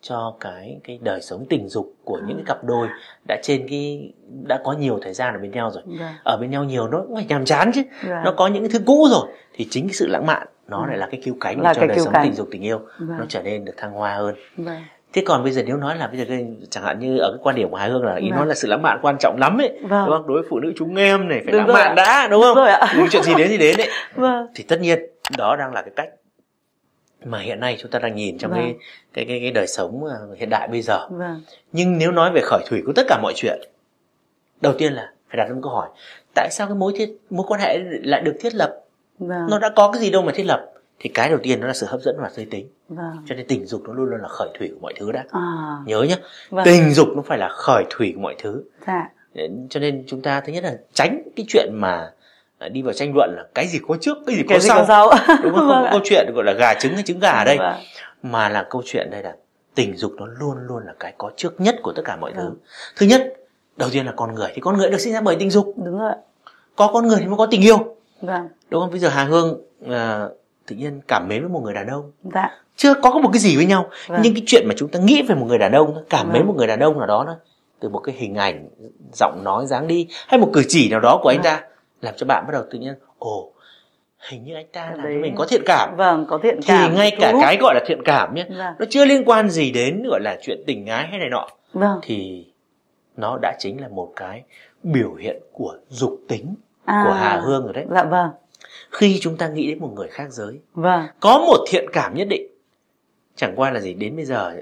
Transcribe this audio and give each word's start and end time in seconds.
cho 0.00 0.35
cái 0.41 0.81
cái 0.85 0.99
đời 1.03 1.21
sống 1.23 1.45
tình 1.50 1.69
dục 1.69 1.95
của 2.05 2.19
những 2.27 2.37
cái 2.37 2.45
À. 2.47 2.49
cặp 2.49 2.65
đôi 2.65 2.89
đã 3.29 3.37
trên 3.43 3.67
cái 3.71 4.12
đã 4.49 4.61
có 4.65 4.73
nhiều 4.73 4.99
thời 5.03 5.15
gian 5.15 5.35
ở 5.35 5.41
bên 5.41 5.50
nhau 5.50 5.71
rồi 5.71 5.83
vâng 5.87 6.12
ở 6.25 6.37
bên 6.41 6.50
nhau 6.50 6.65
nhiều 6.65 6.89
nó 6.89 7.00
cũng 7.07 7.15
phải 7.15 7.25
nhàm 7.29 7.45
chán 7.45 7.71
chứ 7.75 7.83
Vâng. 8.09 8.23
nó 8.25 8.33
có 8.37 8.47
những 8.47 8.62
cái 8.62 8.71
thứ 8.73 8.79
cũ 8.87 9.07
rồi 9.11 9.29
thì 9.53 9.67
chính 9.71 9.87
cái 9.87 9.95
sự 9.95 10.07
lãng 10.07 10.27
mạn 10.27 10.47
nó 10.67 10.83
Ừ. 10.85 10.89
lại 10.89 10.99
là 10.99 11.09
cái 11.11 11.21
cứu 11.25 11.35
cánh 11.41 11.61
Là 11.61 11.75
cho 11.75 11.81
cái 11.81 11.89
đời 11.89 11.99
sống 11.99 12.12
cánh. 12.12 12.25
tình 12.25 12.35
dục 12.35 12.49
tình 12.50 12.62
yêu 12.62 12.79
Vâng. 12.99 13.19
nó 13.19 13.25
trở 13.29 13.43
nên 13.43 13.65
được 13.65 13.75
thăng 13.77 13.93
hoa 13.93 14.15
hơn 14.17 14.35
vâng 14.57 14.83
thế 15.12 15.23
còn 15.26 15.43
bây 15.43 15.52
giờ 15.52 15.62
nếu 15.67 15.76
nói 15.76 15.97
là 15.97 16.07
bây 16.07 16.19
giờ 16.19 16.25
cái, 16.29 16.47
chẳng 16.71 16.85
hạn 16.85 16.99
như 16.99 17.19
ở 17.19 17.31
cái 17.33 17.38
quan 17.43 17.57
điểm 17.57 17.71
của 17.71 17.76
Hà 17.76 17.87
Hương 17.87 18.05
là 18.05 18.14
ý 18.14 18.31
Vâng. 18.31 18.38
nói 18.38 18.47
là 18.47 18.55
sự 18.55 18.69
lãng 18.69 18.83
mạn 18.83 18.99
quan 19.02 19.17
trọng 19.21 19.37
lắm 19.38 19.61
ấy 19.61 19.79
Vâng. 19.83 20.07
đúng 20.07 20.17
không 20.17 20.26
đối 20.26 20.40
với 20.43 20.47
phụ 20.50 20.61
nữ 20.61 20.73
chúng 20.76 20.97
em 20.97 21.29
này 21.29 21.40
phải 21.45 21.52
Đúng 21.52 21.67
lãng 21.67 21.73
mạn 21.73 21.88
ạ. 21.88 21.95
đã 21.97 22.29
đúng 22.29 22.43
không 22.43 22.55
Đúng 22.55 22.64
rồi 22.64 22.73
ạ. 22.73 22.95
Chuyện 23.11 23.23
gì 23.23 23.35
đến 23.38 23.49
thì 23.50 23.59
đến 23.59 23.76
ấy 23.81 23.88
vâng 24.14 24.47
thì 24.55 24.64
tất 24.69 24.81
nhiên 24.81 24.99
đó 25.38 25.57
đang 25.57 25.73
là 25.75 25.83
cái 25.83 25.90
cách 25.97 26.09
mà 27.25 27.38
hiện 27.40 27.61
nay 27.61 27.76
chúng 27.81 27.90
ta 27.90 27.99
đang 27.99 28.14
nhìn 28.14 28.38
trong 28.38 28.50
Vâng. 28.50 28.61
cái, 28.61 28.75
cái 29.12 29.25
cái 29.25 29.40
cái 29.40 29.50
đời 29.50 29.67
sống 29.67 30.05
ờ, 30.05 30.35
hiện 30.38 30.50
đại 30.50 30.69
bây 30.69 30.83
giờ 30.83 31.07
vâng 31.11 31.43
nhưng 31.73 31.99
nếu 31.99 32.12
nói 32.12 32.31
về 32.35 32.40
khởi 32.45 32.61
thủy 32.69 32.83
của 32.87 32.93
tất 32.97 33.02
cả 33.09 33.19
mọi 33.23 33.33
chuyện 33.37 33.61
đầu 34.61 34.73
tiên 34.79 34.93
là 34.93 35.12
phải 35.29 35.37
đặt 35.37 35.45
ra 35.49 35.55
một 35.55 35.61
câu 35.62 35.73
hỏi 35.73 35.88
tại 36.35 36.49
sao 36.50 36.67
cái 36.67 36.76
mối 36.76 36.93
thiết 36.97 37.11
mối 37.31 37.47
quan 37.49 37.61
hệ 37.61 37.79
lại 38.05 38.21
được 38.21 38.37
thiết 38.40 38.55
lập 38.55 38.75
vâng 39.19 39.47
nó 39.50 39.59
đã 39.59 39.69
có 39.76 39.90
cái 39.93 40.00
gì 40.02 40.11
đâu 40.11 40.23
mà 40.23 40.33
thiết 40.35 40.47
lập 40.47 40.67
thì 41.00 41.11
cái 41.14 41.28
đầu 41.28 41.38
tiên 41.42 41.61
đó 41.61 41.66
là 41.66 41.73
sự 41.73 41.87
hấp 41.87 42.00
dẫn 42.00 42.16
và 42.19 42.30
giới 42.30 42.47
tính. 42.47 42.69
Vâng. 42.88 43.25
Cho 43.26 43.35
nên 43.35 43.47
tình 43.47 43.66
dục 43.66 43.83
nó 43.87 43.92
luôn 43.92 44.11
luôn 44.11 44.21
là 44.21 44.28
khởi 44.28 44.49
thủy 44.59 44.69
của 44.75 44.80
mọi 44.83 44.95
thứ 45.00 45.12
đã. 45.12 45.25
À. 45.30 45.40
Nhớ 45.87 46.02
nhé 46.02 46.16
vâng. 46.50 46.64
tình 46.64 46.90
dục 46.90 47.09
nó 47.16 47.23
phải 47.23 47.38
là 47.38 47.49
khởi 47.49 47.85
thủy 47.90 48.12
của 48.14 48.21
mọi 48.21 48.35
thứ. 48.38 48.62
Dạ. 48.87 49.11
Cho 49.71 49.80
nên 49.80 50.04
chúng 50.07 50.23
ta 50.23 50.40
thứ 50.40 50.52
nhất 50.52 50.64
là 50.64 50.76
tránh 50.92 51.23
cái 51.37 51.47
chuyện 51.49 51.69
mà 51.73 52.11
à, 52.59 52.69
đi 52.69 52.83
vào 52.83 52.92
tranh 52.92 53.12
luận 53.14 53.35
là 53.37 53.45
cái 53.54 53.66
gì 53.66 53.78
có 53.88 53.97
trước 54.00 54.16
cái 54.26 54.37
gì 54.37 54.42
cái 54.49 54.59
có 54.59 54.62
gì 54.62 54.69
sau. 54.69 54.78
có 54.78 54.87
sau. 54.87 55.11
Đúng 55.42 55.54
không? 55.54 55.69
Vâng 55.69 55.75
không 55.75 55.85
có 55.85 55.88
câu 55.92 56.00
chuyện 56.04 56.33
gọi 56.35 56.45
là 56.45 56.52
gà 56.52 56.75
trứng 56.75 56.95
hay 56.95 57.02
trứng 57.02 57.19
gà 57.19 57.30
ở 57.30 57.45
đây. 57.45 57.59
Vâng. 57.59 57.75
mà 58.23 58.49
là 58.49 58.66
câu 58.71 58.83
chuyện 58.85 59.11
đây 59.11 59.23
là 59.23 59.37
tình 59.75 59.97
dục 59.97 60.12
nó 60.16 60.26
luôn 60.26 60.57
luôn 60.66 60.83
là 60.87 60.95
cái 61.00 61.14
có 61.19 61.30
trước 61.37 61.61
nhất 61.61 61.76
của 61.83 61.92
tất 61.92 62.02
cả 62.04 62.16
mọi 62.16 62.33
thứ. 62.33 62.42
Vâng. 62.42 62.57
thứ 62.97 63.07
nhất 63.07 63.35
đầu 63.76 63.90
tiên 63.92 64.07
là 64.07 64.12
con 64.16 64.35
người. 64.35 64.49
Thì 64.54 64.61
con 64.61 64.76
người 64.76 64.90
được 64.90 64.99
sinh 64.99 65.12
ra 65.12 65.21
bởi 65.21 65.37
tình 65.37 65.50
dục. 65.50 65.75
Đúng 65.85 65.99
rồi 65.99 66.12
có 66.76 66.90
con 66.92 67.09
người 67.09 67.16
thì 67.21 67.26
mới 67.26 67.37
có 67.37 67.47
tình 67.47 67.61
yêu. 67.61 67.97
Vâng. 68.21 68.49
Đúng 68.71 68.80
không? 68.80 68.90
Bây 68.90 68.99
giờ 68.99 69.09
hà 69.09 69.25
hương 69.25 69.61
à, 69.88 70.28
tự 70.71 70.77
nhiên 70.77 71.00
cảm 71.09 71.29
mến 71.29 71.41
với 71.41 71.49
một 71.49 71.61
người 71.65 71.75
đàn 71.75 71.87
ông. 71.87 72.12
Dạ. 72.35 72.50
Chưa 72.77 72.95
có 72.95 73.11
một 73.11 73.31
cái 73.33 73.41
gì 73.41 73.57
với 73.57 73.67
nhau. 73.67 73.91
Vâng. 74.07 74.21
nhưng 74.23 74.35
cái 74.35 74.43
chuyện 74.47 74.65
mà 74.69 74.75
chúng 74.77 74.89
ta 74.89 74.99
nghĩ 75.00 75.23
về 75.23 75.35
một 75.35 75.47
người 75.47 75.59
đàn 75.59 75.73
ông 75.73 76.05
cảm 76.11 76.29
mến 76.29 76.39
Vâng. 76.43 76.47
một 76.47 76.55
người 76.57 76.67
đàn 76.67 76.81
ông 76.81 76.99
nào 76.99 77.07
đó 77.07 77.25
đó 77.27 77.37
từ 77.81 77.89
một 77.89 77.99
cái 77.99 78.15
hình 78.19 78.35
ảnh 78.35 78.69
giọng 79.12 79.45
nói 79.45 79.67
dáng 79.67 79.87
đi 79.87 80.07
hay 80.29 80.41
một 80.41 80.50
cử 80.53 80.62
chỉ 80.69 80.89
nào 80.89 81.00
đó 81.00 81.21
của 81.23 81.29
anh 81.29 81.37
Vâng. 81.37 81.45
ta 81.45 81.62
làm 82.00 82.15
cho 82.17 82.27
bạn 82.27 82.45
bắt 82.47 82.53
đầu 82.53 82.62
tự 82.71 82.79
nhiên 82.79 82.95
ồ 83.19 83.53
hình 84.31 84.45
như 84.45 84.55
anh 84.55 84.67
ta 84.73 84.91
làm 84.91 85.00
cho 85.03 85.09
mình 85.21 85.35
có 85.37 85.47
thiện 85.47 85.62
cảm. 85.67 85.97
Vâng 85.97 86.27
có 86.29 86.39
thiện 86.43 86.57
thì 86.62 86.67
cảm 86.69 86.95
ngay 86.95 87.17
cả 87.21 87.33
cái 87.41 87.57
gọi 87.61 87.75
là 87.75 87.81
thiện 87.87 88.03
cảm 88.05 88.35
nhé 88.35 88.47
vâng 88.49 88.75
nó 88.79 88.87
chưa 88.91 89.05
liên 89.05 89.25
quan 89.27 89.50
gì 89.50 89.71
đến 89.71 90.03
gọi 90.11 90.21
là 90.21 90.39
chuyện 90.43 90.62
tình 90.67 90.87
ái 90.87 91.07
hay 91.07 91.19
này 91.19 91.29
nọ. 91.31 91.49
Vâng. 91.73 91.99
Thì 92.03 92.47
nó 93.17 93.39
đã 93.43 93.57
chính 93.59 93.81
là 93.81 93.89
một 93.89 94.12
cái 94.17 94.43
biểu 94.83 95.15
hiện 95.15 95.37
của 95.53 95.75
dục 95.89 96.21
tính 96.29 96.55
à, 96.85 97.05
của 97.07 97.12
Hà 97.12 97.41
Hương 97.45 97.65
rồi 97.65 97.73
đấy. 97.73 97.85
Dạ 97.91 98.05
vâng 98.05 98.31
khi 98.91 99.19
chúng 99.21 99.37
ta 99.37 99.49
nghĩ 99.49 99.67
đến 99.67 99.79
một 99.79 99.93
người 99.97 100.09
khác 100.09 100.27
giới. 100.31 100.61
Vâng. 100.75 101.07
Có 101.21 101.39
một 101.39 101.65
thiện 101.69 101.85
cảm 101.93 102.15
nhất 102.15 102.29
định. 102.29 102.47
Chẳng 103.37 103.53
qua 103.57 103.71
là 103.71 103.81
gì 103.81 103.95
đến 103.95 104.17
bây 104.17 104.25
giờ 104.25 104.55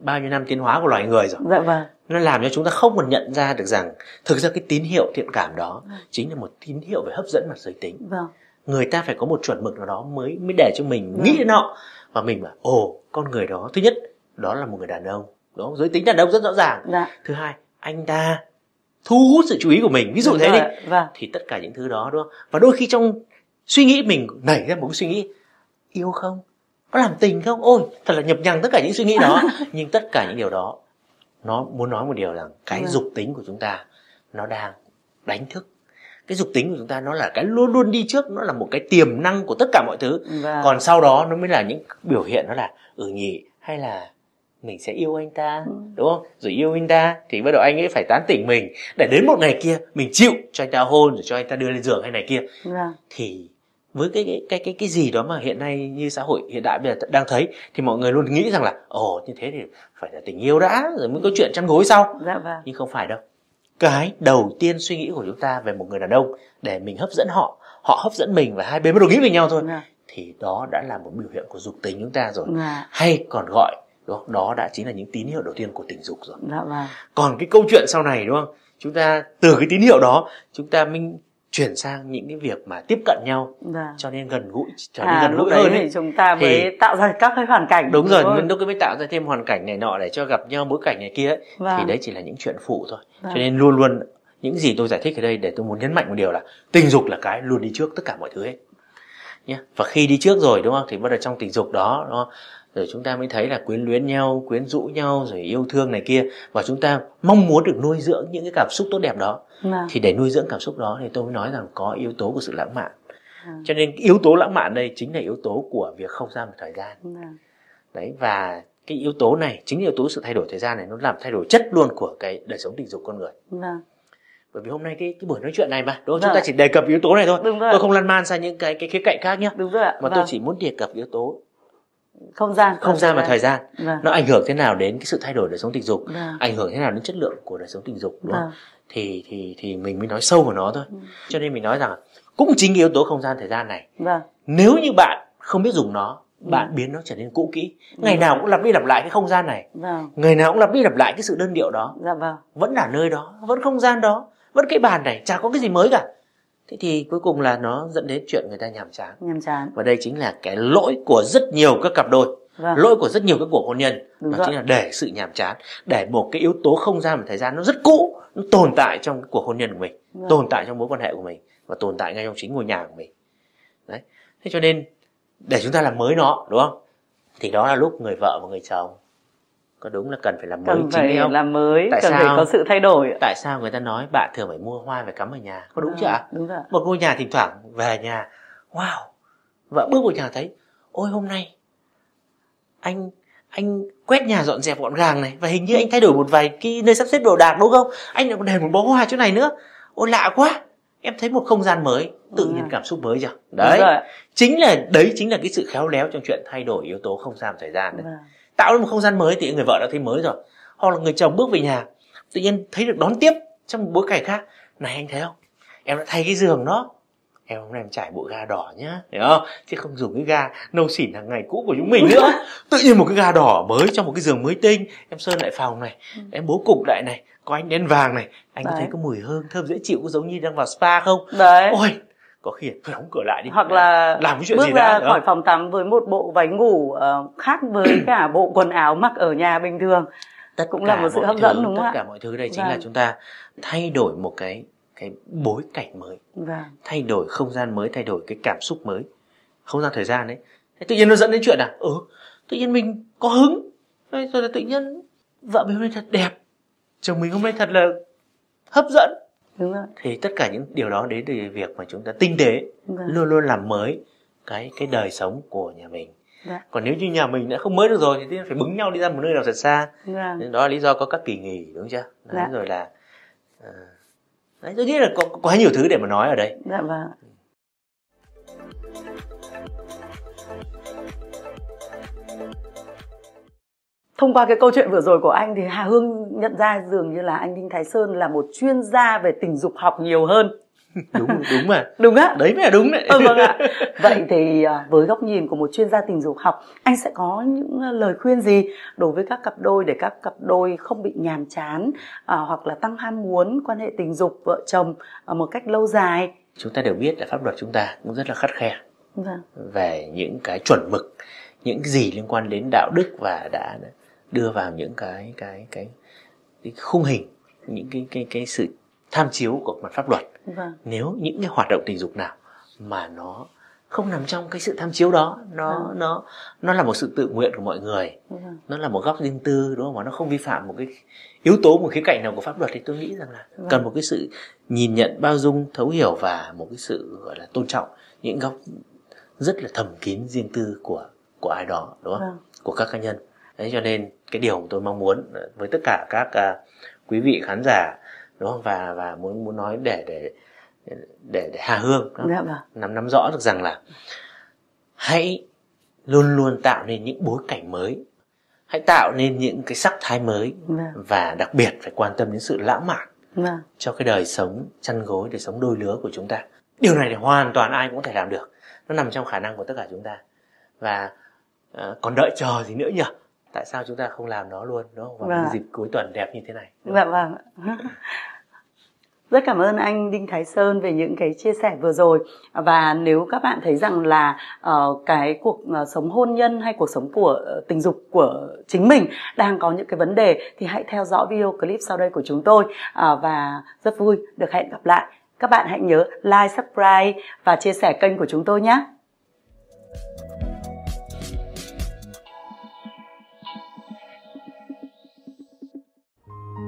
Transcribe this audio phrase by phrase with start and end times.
[0.00, 1.40] bao nhiêu năm tiến hóa của loài người rồi.
[1.50, 1.82] Dạ vâng.
[2.08, 3.92] Nó làm cho chúng ta không còn nhận ra được rằng
[4.24, 7.24] thực ra cái tín hiệu thiện cảm đó chính là một tín hiệu về hấp
[7.28, 7.96] dẫn mặt giới tính.
[8.10, 8.26] Vâng.
[8.66, 11.24] Người ta phải có một chuẩn mực nào đó mới mới để cho mình Vâng.
[11.24, 11.76] nghĩ đến họ.
[12.12, 13.94] Và mình bảo ồ con người đó thứ nhất
[14.36, 15.24] đó là một người đàn ông.
[15.56, 15.76] Đúng không?
[15.76, 16.82] giới tính đàn ông rất rõ ràng.
[16.92, 17.06] Dạ.
[17.24, 18.38] Thứ hai anh ta
[19.04, 20.12] thu hút sự chú ý của mình.
[20.14, 20.60] Ví dụ Đúng thế rồi.
[20.60, 20.88] Đi.
[20.88, 21.06] Vâng.
[21.14, 22.32] thì tất cả những thứ đó đúng không?
[22.50, 23.12] Và đôi khi trong
[23.66, 25.28] suy nghĩ mình nảy ra một cái suy nghĩ
[25.92, 26.40] yêu không
[26.90, 29.42] có làm tình không ôi thật là nhập nhằng tất cả những suy nghĩ đó
[29.72, 30.76] nhưng tất cả những điều đó
[31.44, 32.90] nó muốn nói một điều rằng cái Vâng.
[32.90, 33.84] dục tính của chúng ta
[34.32, 34.72] nó đang
[35.26, 35.68] đánh thức
[36.26, 38.52] cái dục tính của chúng ta nó là cái luôn luôn đi trước nó là
[38.52, 40.60] một cái tiềm năng của tất cả mọi thứ Vâng.
[40.64, 44.10] còn sau đó nó mới là những biểu hiện nó là ừ nhỉ hay là
[44.62, 45.72] mình sẽ yêu anh ta Ừ.
[45.96, 48.72] đúng không rồi yêu anh ta thì bắt đầu anh ấy phải tán tỉnh mình
[48.96, 51.56] để đến một ngày kia mình chịu cho anh ta hôn rồi cho anh ta
[51.56, 52.92] đưa lên giường hay này kia Vâng.
[53.10, 53.48] thì
[53.96, 56.78] với cái cái cái cái gì đó mà hiện nay như xã hội hiện đại
[56.78, 59.58] bây giờ đang thấy thì mọi người luôn nghĩ rằng là ồ như thế thì
[60.00, 62.56] phải là tình yêu đã rồi mới có chuyện chăn gối sau Dạ vâng.
[62.64, 63.18] nhưng không phải đâu
[63.78, 66.96] cái đầu tiên suy nghĩ của chúng ta về một người đàn ông để mình
[66.96, 69.48] hấp dẫn họ họ hấp dẫn mình và hai bên bắt đầu nghĩ về nhau
[69.48, 69.80] thôi Vâng.
[70.08, 72.86] thì đó đã là một biểu hiện của dục tính chúng ta rồi Dạ.
[72.90, 73.76] hay còn gọi
[74.06, 76.62] đó, đó đã chính là những tín hiệu đầu tiên của tình dục rồi Dạ
[76.68, 76.86] vâng.
[77.14, 80.28] còn cái câu chuyện sau này đúng không chúng ta từ cái tín hiệu đó
[80.52, 81.18] chúng ta mình
[81.56, 83.86] chuyển sang những cái việc mà tiếp cận nhau Vâng.
[83.96, 85.90] cho nên gần gũi trở nên À, gần gũi hơn thì ấy.
[85.94, 88.36] chúng ta Thì- mới tạo ra các cái hoàn cảnh đúng rồi không?
[88.36, 90.78] mình lúc mới tạo ra thêm hoàn cảnh này nọ để cho gặp nhau bối
[90.82, 91.38] cảnh này kia ấy.
[91.58, 91.74] Vâng.
[91.78, 93.32] thì đấy chỉ là những chuyện phụ thôi Vâng.
[93.34, 94.00] cho nên luôn luôn
[94.42, 96.40] những gì tôi giải thích ở đây để tôi muốn nhấn mạnh một điều là
[96.72, 98.54] tình dục là cái luôn đi trước tất cả mọi thứ hết
[99.46, 102.06] nhé và khi đi trước rồi đúng không thì bắt đầu trong tình dục đó
[102.08, 102.28] đúng không?
[102.76, 105.90] Rồi chúng ta mới thấy là quyến luyến nhau quyến rũ nhau rồi yêu thương
[105.90, 108.98] này kia và chúng ta mong muốn được nuôi dưỡng những cái cảm xúc tốt
[108.98, 109.86] đẹp đó Vâng.
[109.90, 112.30] thì để nuôi dưỡng cảm xúc đó thì tôi mới nói rằng có yếu tố
[112.30, 112.90] của sự lãng mạn
[113.46, 113.62] Vâng.
[113.64, 116.48] cho nên yếu tố lãng mạn đây chính là yếu tố của việc không gian
[116.48, 117.36] và thời gian Vâng.
[117.94, 120.86] đấy và cái yếu tố này chính yếu tố sự thay đổi thời gian này
[120.90, 123.80] nó làm thay đổi chất luôn của cái đời sống tình dục con người Vâng.
[124.54, 126.20] bởi vì hôm nay cái cái buổi nói chuyện này mà đúng không?
[126.20, 126.30] Vâng.
[126.30, 127.68] chúng ta chỉ đề cập yếu tố này thôi Đúng rồi.
[127.72, 129.92] tôi không lan man sang những cái cái khía cạnh khác nhé Đúng rồi ạ.
[129.94, 130.12] mà Vâng.
[130.14, 131.40] tôi chỉ muốn đề cập yếu tố
[132.34, 133.98] không gian không gian và thời gian Vâng.
[134.02, 136.36] nó ảnh hưởng thế nào đến cái sự thay đổi đời sống tình dục Vâng.
[136.40, 138.52] ảnh hưởng thế nào đến chất lượng của đời sống tình dục đúng không Vâng.
[138.88, 140.96] thì thì thì mình mới nói sâu vào nó thôi Ừ.
[141.28, 141.96] cho nên mình nói rằng
[142.36, 144.20] cũng chính cái yếu tố không gian thời gian này Vâng.
[144.46, 148.14] nếu như bạn không biết dùng nó bạn biến nó trở nên cũ kỹ ngày
[148.14, 148.18] Ừ.
[148.20, 150.10] nào cũng lặp đi lặp lại cái không gian này Vâng.
[150.16, 152.36] ngày nào cũng lặp đi lặp lại cái sự đơn điệu đó Dạ vâng.
[152.54, 155.60] vẫn là nơi đó vẫn không gian đó vẫn cái bàn này chả có cái
[155.60, 156.04] gì mới cả
[156.68, 159.70] thế thì cuối cùng là nó dẫn đến chuyện người ta nhàm chán Nhàm chán.
[159.74, 162.78] và đây chính là cái lỗi của rất nhiều các cặp đôi Vâng.
[162.78, 164.46] lỗi của rất nhiều các cuộc hôn nhân Đúng đó rồi.
[164.46, 167.38] chính là để sự nhàm chán để một cái yếu tố không gian và thời
[167.38, 170.28] gian nó rất cũ nó tồn tại trong cái cuộc hôn nhân của mình Vâng.
[170.28, 172.64] tồn tại trong mối quan hệ của mình và tồn tại ngay trong chính ngôi
[172.64, 173.10] nhà của mình
[173.86, 174.00] đấy
[174.44, 174.84] thế cho nên
[175.38, 176.78] để chúng ta làm mới nó đúng không
[177.40, 178.90] thì đó là lúc người vợ và người chồng
[179.80, 182.12] có đúng là cần phải làm mới Cần chính phải không làm mới, Tại cần
[182.12, 182.36] phải sao?
[182.36, 183.14] có sự thay đổi.
[183.20, 185.82] tại sao người ta nói bạn thường phải mua hoa về cắm ở nhà có
[185.82, 186.58] đúng chưa ạ Đúng rồi.
[186.70, 188.28] một ngôi nhà thỉnh thoảng về nhà
[188.72, 188.98] wow
[189.70, 190.50] vợ bước vào nhà thấy
[190.92, 191.54] ôi hôm nay
[192.80, 193.10] anh
[193.50, 196.26] anh quét nhà dọn dẹp gọn gàng này và hình như anh thay đổi một
[196.30, 198.82] vài cái nơi sắp xếp đồ đạc đúng không anh lại còn để một bó
[198.82, 199.50] hoa chỗ này nữa
[199.94, 200.60] ôi lạ quá
[201.00, 202.50] em thấy một không gian mới tự Ừ.
[202.54, 204.02] nhiên cảm xúc mới chưa đấy
[204.34, 207.16] chính là đấy chính là cái sự khéo léo trong chuyện thay đổi yếu tố
[207.16, 208.14] không gian và thời gian đấy Vâng.
[208.56, 210.36] Tạo ra một không gian mới thì người vợ đã thấy mới rồi.
[210.76, 211.84] Hoặc là người chồng bước về nhà
[212.32, 213.32] tự nhiên thấy được đón tiếp
[213.66, 214.44] trong một bối cảnh khác.
[214.78, 215.34] Này anh thấy không?
[215.84, 216.90] Em đã thay cái giường đó.
[217.46, 219.42] Em hôm nay em trải bộ ga đỏ nhá hiểu không?
[219.66, 222.32] Chứ không dùng cái ga nâu xỉn hàng ngày cũ của chúng mình nữa.
[222.70, 224.84] Tự nhiên một cái ga đỏ mới trong một cái giường mới tinh.
[225.08, 225.96] Em sơn lại phòng này
[226.32, 228.28] em bố cục lại này có ánh đèn vàng này.
[228.52, 228.80] Anh có Đấy.
[228.80, 231.20] thấy có mùi hương thơm dễ chịu có giống như đang vào spa không?
[231.38, 231.70] Đấy.
[231.72, 231.90] ôi
[232.46, 233.50] có khi thôi đóng cửa lại đi.
[233.52, 236.30] Hoặc là làm cái chuyện bước gì ra đã khỏi phòng tắm với một bộ
[236.30, 240.04] váy ngủ ờ, khác với cả bộ quần áo mặc ở nhà bình thường.
[240.56, 241.90] Tất cũng là một sự hấp thứ, dẫn, đúng không tất ạ?
[241.94, 242.80] cả mọi thứ đây chính là Vâng.
[242.82, 243.16] chúng ta
[243.62, 244.64] thay đổi một cái
[244.96, 246.18] cái bối cảnh mới.
[246.34, 246.64] Vâng.
[246.84, 249.02] Thay đổi không gian mới thay đổi cái cảm xúc mới.
[249.64, 250.36] Không gian thời gian đấy
[250.80, 251.90] thế tự nhiên nó dẫn đến chuyện à ừ
[252.48, 253.70] tự nhiên mình có hứng.
[254.12, 255.02] Rồi là tự nhiên
[255.42, 256.30] vợ mình hôm nay thật đẹp.
[257.00, 257.86] Chồng mình hôm nay thật là
[258.70, 259.10] hấp dẫn
[259.58, 259.84] đúng rồi.
[260.02, 263.06] Thì tất cả những điều đó đến từ việc mà chúng ta tinh tế vâng.
[263.06, 264.00] luôn luôn làm mới
[264.46, 266.12] cái cái đời sống của nhà mình.
[266.48, 266.60] Dạ.
[266.70, 269.00] còn nếu như nhà mình đã không mới được rồi thì phải bứng nhau đi
[269.00, 269.88] ra một nơi nào thật xa.
[270.06, 272.04] Nên đó là lý do có các kỳ nghỉ đúng chưa?
[272.24, 272.48] Đấy, Dạ.
[272.52, 272.90] rồi là
[273.62, 273.70] à,
[274.62, 276.56] đấy tôi nghĩ là có có quá nhiều thứ để mà nói ở đây.
[276.70, 277.06] Dạ vâng
[284.18, 287.14] Thông qua cái câu chuyện vừa rồi của anh thì Hà Hương nhận ra dường
[287.14, 290.26] như là anh Đinh Thái Sơn là một chuyên gia về tình dục học nhiều
[290.26, 290.50] hơn.
[291.18, 292.36] đúng đúng mà Đúng á?
[292.38, 293.58] đấy mới là đúng đấy Ừ, vâng ạ.
[294.02, 297.10] Vậy thì à, với góc nhìn của một chuyên gia tình dục học, anh sẽ
[297.14, 300.76] có những à, lời khuyên gì đối với các cặp đôi để các cặp đôi
[300.80, 301.90] không bị nhàm chán
[302.26, 305.68] à, hoặc là tăng ham muốn quan hệ tình dục vợ chồng ở một cách
[305.68, 306.32] lâu dài?
[306.56, 308.76] chúng ta đều biết là pháp luật chúng ta cũng rất là khắt khe
[309.14, 309.40] Vâng,
[309.72, 311.14] về những cái chuẩn mực
[311.64, 313.78] những cái gì liên quan đến đạo đức và đã
[314.32, 315.88] đưa vào những cái cái cái,
[316.64, 317.28] cái khung hình
[317.66, 318.66] những cái cái cái sự
[319.10, 320.72] tham chiếu của mặt pháp luật vâng.
[320.84, 322.34] nếu những cái hoạt động tình dục nào
[322.78, 323.46] mà nó
[323.88, 325.98] không nằm trong cái sự tham chiếu đó nó Vâng.
[325.98, 326.24] nó
[326.62, 328.58] nó là một sự tự nguyện của mọi người Vâng.
[328.68, 330.86] nó là một góc riêng tư đúng không mà nó không vi phạm một cái
[331.42, 333.68] yếu tố một khía cạnh nào của pháp luật thì tôi nghĩ rằng là Vâng.
[333.70, 334.28] cần một cái sự
[334.68, 337.88] nhìn nhận bao dung thấu hiểu và một cái sự gọi là tôn trọng
[338.22, 338.54] những góc
[339.38, 341.04] rất là thầm kín riêng tư của
[341.40, 342.38] của ai đó đúng không Vâng.
[342.62, 343.16] của các cá nhân
[343.58, 346.54] đấy cho nên cái điều tôi mong muốn với tất cả các à,
[347.06, 347.98] quý vị khán giả
[348.38, 350.30] đúng không và và muốn muốn nói để để
[351.32, 352.14] để để hà hương?
[352.28, 352.56] Dạ vâng.
[352.74, 353.80] nắm nắm rõ được rằng là
[354.94, 355.46] hãy
[356.06, 358.04] luôn luôn tạo nên những bối cảnh mới
[358.66, 360.86] hãy tạo nên những cái sắc thái mới Vâng.
[361.08, 363.58] và đặc biệt phải quan tâm đến sự lãng mạn Vâng.
[363.78, 366.44] cho cái đời sống chăn gối đời sống đôi lứa của chúng ta
[366.80, 368.52] điều này thì hoàn toàn ai cũng có thể làm được
[368.88, 370.18] nó nằm trong khả năng của tất cả chúng ta
[370.78, 371.10] và
[371.72, 373.02] ờ, còn đợi chờ gì nữa nhỉ
[373.56, 375.52] tại sao chúng ta không làm nó luôn đúng không vào Vâng.
[375.52, 377.34] dịp cuối tuần đẹp như thế này Dạ vâng.
[379.30, 382.18] Rất cảm ơn anh Đinh Thái Sơn về những cái chia sẻ vừa rồi
[382.52, 386.72] và nếu các bạn thấy rằng là ờ, cái cuộc ờ, sống hôn nhân hay
[386.72, 390.40] cuộc sống của ờ, tình dục của chính mình đang có những cái vấn đề
[390.58, 394.16] thì hãy theo dõi video clip sau đây của chúng tôi Ờ, và rất vui
[394.36, 395.06] được hẹn gặp lại.
[395.38, 397.12] Các bạn hãy nhớ like, subscribe
[397.44, 398.86] và chia sẻ kênh của chúng tôi nhé.